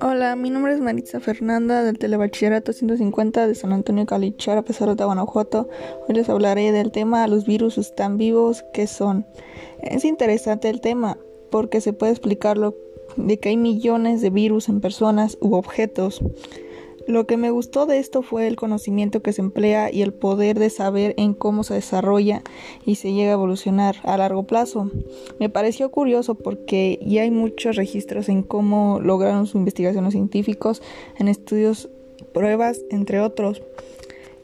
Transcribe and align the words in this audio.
Hola, 0.00 0.36
mi 0.36 0.50
nombre 0.50 0.74
es 0.74 0.80
Maritza 0.80 1.20
Fernanda 1.20 1.82
del 1.82 1.98
Telebachillerato 1.98 2.72
150 2.72 3.46
de 3.46 3.54
San 3.54 3.72
Antonio 3.72 4.06
Calichara, 4.06 4.62
pesar 4.62 4.94
de 4.94 5.04
Guanajuato. 5.04 5.68
Hoy 6.06 6.14
les 6.14 6.28
hablaré 6.28 6.72
del 6.72 6.92
tema 6.92 7.26
¿Los 7.26 7.46
virus 7.46 7.78
están 7.78 8.18
vivos? 8.18 8.64
¿Qué 8.72 8.86
son? 8.86 9.26
Es 9.80 10.04
interesante 10.04 10.68
el 10.68 10.80
tema 10.80 11.18
porque 11.50 11.80
se 11.80 11.92
puede 11.92 12.12
explicarlo 12.12 12.74
de 13.16 13.38
que 13.38 13.50
hay 13.50 13.56
millones 13.56 14.20
de 14.20 14.30
virus 14.30 14.68
en 14.68 14.80
personas 14.80 15.38
u 15.40 15.54
objetos. 15.54 16.20
Lo 17.06 17.26
que 17.26 17.36
me 17.36 17.50
gustó 17.50 17.86
de 17.86 17.98
esto 17.98 18.22
fue 18.22 18.48
el 18.48 18.56
conocimiento 18.56 19.22
que 19.22 19.32
se 19.32 19.40
emplea 19.40 19.92
y 19.92 20.02
el 20.02 20.12
poder 20.12 20.58
de 20.58 20.70
saber 20.70 21.14
en 21.16 21.34
cómo 21.34 21.62
se 21.62 21.74
desarrolla 21.74 22.42
y 22.84 22.96
se 22.96 23.12
llega 23.12 23.30
a 23.30 23.34
evolucionar 23.34 23.96
a 24.02 24.16
largo 24.16 24.42
plazo. 24.42 24.90
Me 25.38 25.48
pareció 25.48 25.90
curioso 25.92 26.34
porque 26.34 26.98
ya 27.06 27.22
hay 27.22 27.30
muchos 27.30 27.76
registros 27.76 28.28
en 28.28 28.42
cómo 28.42 28.98
lograron 29.00 29.46
sus 29.46 29.54
investigaciones 29.54 30.14
científicos 30.14 30.82
en 31.16 31.28
estudios, 31.28 31.88
pruebas, 32.34 32.80
entre 32.90 33.20
otros. 33.20 33.62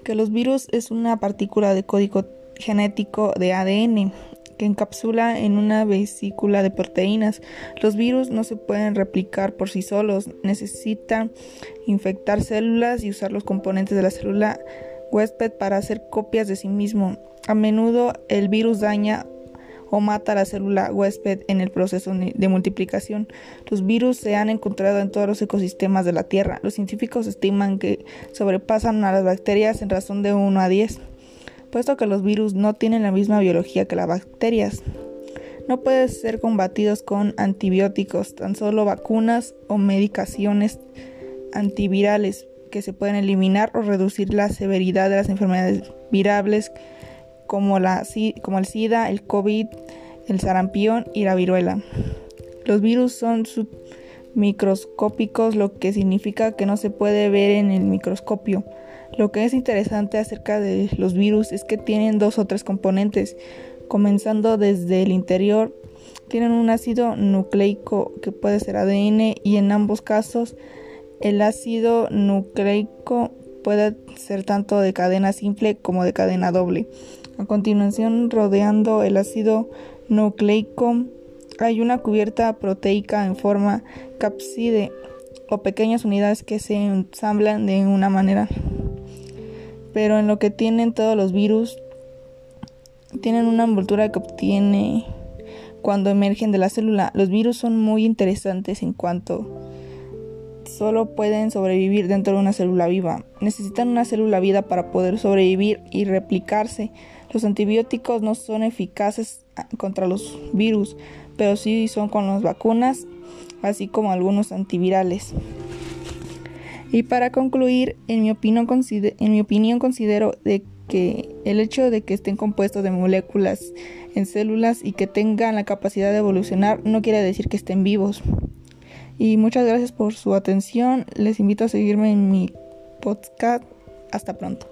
Que 0.05 0.15
los 0.15 0.31
virus 0.31 0.69
es 0.71 0.93
una 0.93 1.19
partícula 1.19 1.75
de 1.75 1.83
código 1.83 2.25
genético 2.57 3.33
de 3.37 3.53
ADN 3.55 4.13
encapsula 4.65 5.39
en 5.39 5.59
una 5.59 5.85
vesícula 5.85 6.63
de 6.63 6.71
proteínas. 6.71 7.43
Los 7.81 7.97
virus 7.97 8.31
no 8.31 8.45
se 8.45 8.57
pueden 8.57 8.95
replicar 8.95 9.55
por 9.55 9.71
sí 9.71 9.83
solos, 9.83 10.31
necesitan 10.43 11.33
infectar 11.87 12.43
células 12.43 13.05
y 13.05 13.11
usar 13.11 13.33
los 13.33 13.45
componentes 13.45 13.97
de 13.97 14.03
la 14.03 14.11
célula 14.11 14.61
huésped 15.11 15.53
para 15.53 15.77
hacer 15.77 16.03
copias 16.11 16.49
de 16.49 16.57
sí 16.57 16.69
mismo. 16.69 17.19
A 17.47 17.55
menudo 17.55 18.13
el 18.29 18.49
virus 18.49 18.81
daña 18.81 19.27
o 19.91 20.01
mata 20.01 20.33
a 20.33 20.37
la 20.37 20.45
célula 20.47 20.91
huésped 20.91 21.41
en 21.49 21.61
el 21.61 21.71
proceso 21.71 22.13
de 22.15 22.49
multiplicación. 22.49 23.29
Los 23.69 23.85
virus 23.85 24.17
se 24.17 24.37
han 24.37 24.49
encontrado 24.49 25.01
en 25.01 25.11
todos 25.11 25.27
los 25.27 25.43
ecosistemas 25.43 26.07
de 26.07 26.13
la 26.13 26.23
Tierra. 26.23 26.61
Los 26.63 26.75
científicos 26.75 27.27
estiman 27.27 27.79
que 27.79 28.05
sobrepasan 28.33 29.05
a 29.05 29.13
las 29.13 29.23
bacterias 29.23 29.83
en 29.83 29.91
razón 29.91 30.23
de 30.23 30.33
1 30.33 30.61
a 30.61 30.69
10 30.69 31.12
puesto 31.73 31.97
que 31.97 32.07
los 32.07 32.23
virus 32.23 32.55
no 32.55 32.75
tienen 32.75 33.03
la 33.03 33.11
misma 33.11 33.41
biología 33.41 33.87
que 33.87 33.97
las 33.97 34.07
bacterias. 34.07 34.81
No 35.69 35.81
pueden 35.81 36.09
ser 36.09 36.39
combatidos 36.39 37.03
con 37.03 37.35
antibióticos, 37.39 38.37
tan 38.37 38.55
solo 38.55 38.85
vacunas 38.85 39.57
o 39.69 39.79
medicaciones 39.79 40.79
antivirales 41.53 42.47
que 42.71 42.83
se 42.83 42.93
pueden 42.93 43.17
eliminar 43.17 43.73
o 43.75 43.81
reducir 43.81 44.35
la 44.35 44.51
severidad 44.51 45.09
de 45.09 45.17
las 45.17 45.31
enfermedades 45.31 45.91
virables 46.11 46.71
como, 47.47 47.81
la, 47.81 48.07
como 48.43 48.59
el 48.59 48.67
SIDA, 48.67 49.09
el 49.09 49.23
COVID, 49.23 49.69
el 50.29 50.41
sarampión 50.41 51.07
y 51.15 51.25
la 51.25 51.35
viruela. 51.35 51.83
Los 52.67 52.83
virus 52.83 53.15
son 53.15 53.47
submicroscópicos, 53.47 55.57
lo 55.57 55.79
que 55.79 55.95
significa 55.95 56.53
que 56.53 56.67
no 56.67 56.77
se 56.77 56.91
puede 56.91 57.31
ver 57.31 57.53
en 57.53 57.71
el 57.71 57.85
microscopio. 57.85 58.63
Lo 59.19 59.31
que 59.31 59.45
es 59.45 59.53
interesante 59.53 60.19
acerca 60.19 60.59
de 60.59 60.89
los 60.97 61.13
virus 61.15 61.53
es 61.53 61.65
que 61.65 61.77
tienen 61.77 62.19
dos 62.19 62.39
o 62.39 62.47
tres 62.47 62.65
componentes, 62.65 63.37
comenzando 63.89 64.57
desde 64.57 65.03
el 65.03 65.13
interior. 65.13 65.77
Tienen 66.29 66.53
un 66.53 66.71
ácido 66.71 67.15
nucleico 67.17 68.13
que 68.23 68.33
puede 68.33 68.59
ser 68.59 68.77
ADN 68.77 69.35
y 69.43 69.57
en 69.57 69.71
ambos 69.71 70.01
casos 70.01 70.57
el 71.21 71.43
ácido 71.43 72.09
nucleico 72.11 73.31
puede 73.63 73.95
ser 74.17 74.45
tanto 74.45 74.81
de 74.81 74.93
cadena 74.93 75.33
simple 75.33 75.77
como 75.77 76.05
de 76.05 76.13
cadena 76.13 76.51
doble. 76.51 76.89
A 77.39 77.45
continuación, 77.45 78.31
rodeando 78.31 79.03
el 79.03 79.17
ácido 79.17 79.69
nucleico 80.09 81.05
hay 81.59 81.81
una 81.81 81.99
cubierta 81.99 82.55
proteica 82.55 83.27
en 83.27 83.37
forma 83.37 83.85
cápside 84.19 84.91
o 85.49 85.59
pequeñas 85.63 86.05
unidades 86.05 86.43
que 86.43 86.59
se 86.59 86.75
ensamblan 86.75 87.67
de 87.67 87.87
una 87.87 88.09
manera 88.09 88.49
pero 89.93 90.19
en 90.19 90.27
lo 90.27 90.39
que 90.39 90.51
tienen 90.51 90.93
todos 90.93 91.17
los 91.17 91.33
virus, 91.33 91.79
tienen 93.21 93.47
una 93.47 93.65
envoltura 93.65 94.11
que 94.11 94.19
obtiene 94.19 95.07
cuando 95.83 96.11
emergen 96.11 96.53
de 96.53 96.59
la 96.59 96.71
célula. 96.71 97.11
Los 97.15 97.29
virus 97.29 97.59
son 97.59 97.79
muy 97.79 98.05
interesantes 98.05 98.83
en 98.83 98.93
cuanto 98.93 99.63
solo 100.83 101.15
pueden 101.15 101.51
sobrevivir 101.51 102.09
dentro 102.09 102.35
de 102.35 102.41
una 102.41 102.53
célula 102.53 102.89
viva. 102.89 103.25
Necesitan 103.41 103.89
una 103.89 104.05
célula 104.05 104.41
viva 104.41 104.63
para 104.63 104.91
poder 104.91 105.19
sobrevivir 105.19 105.81
y 105.91 106.05
replicarse. 106.05 106.91
Los 107.33 107.45
antibióticos 107.45 108.23
no 108.23 108.35
son 108.35 108.63
eficaces 108.63 109.45
contra 109.77 110.07
los 110.07 110.39
virus, 110.53 110.97
pero 111.37 111.57
sí 111.57 111.89
son 111.89 112.09
con 112.09 112.27
las 112.27 112.43
vacunas, 112.43 113.07
así 113.63 113.87
como 113.89 114.13
algunos 114.13 114.53
antivirales. 114.53 115.35
Y 116.93 117.05
para 117.05 117.33
concluir, 117.33 117.97
en 118.07 118.23
mi 118.23 118.31
opinión, 118.31 118.67
considero 118.67 120.33
de 120.45 120.63
que 120.89 121.35
el 121.47 121.59
hecho 121.59 121.91
de 121.91 122.03
que 122.03 122.13
estén 122.13 122.37
compuestos 122.37 122.83
de 122.83 122.91
moléculas 122.91 123.73
en 124.15 124.27
células 124.27 124.81
y 124.85 124.93
que 124.93 125.07
tengan 125.07 125.55
la 125.55 125.65
capacidad 125.65 126.13
de 126.13 126.19
evolucionar 126.19 126.81
no 126.85 127.01
quiere 127.01 127.23
decir 127.23 127.49
que 127.49 127.57
estén 127.57 127.83
vivos. 127.83 128.23
Y 129.17 129.39
muchas 129.39 129.67
gracias 129.67 129.91
por 129.91 130.13
su 130.13 130.35
atención. 130.35 131.07
Les 131.17 131.41
invito 131.41 131.65
a 131.65 131.69
seguirme 131.69 132.13
en 132.13 132.31
mi 132.31 132.53
podcast. 133.01 133.65
Hasta 134.11 134.37
pronto. 134.37 134.67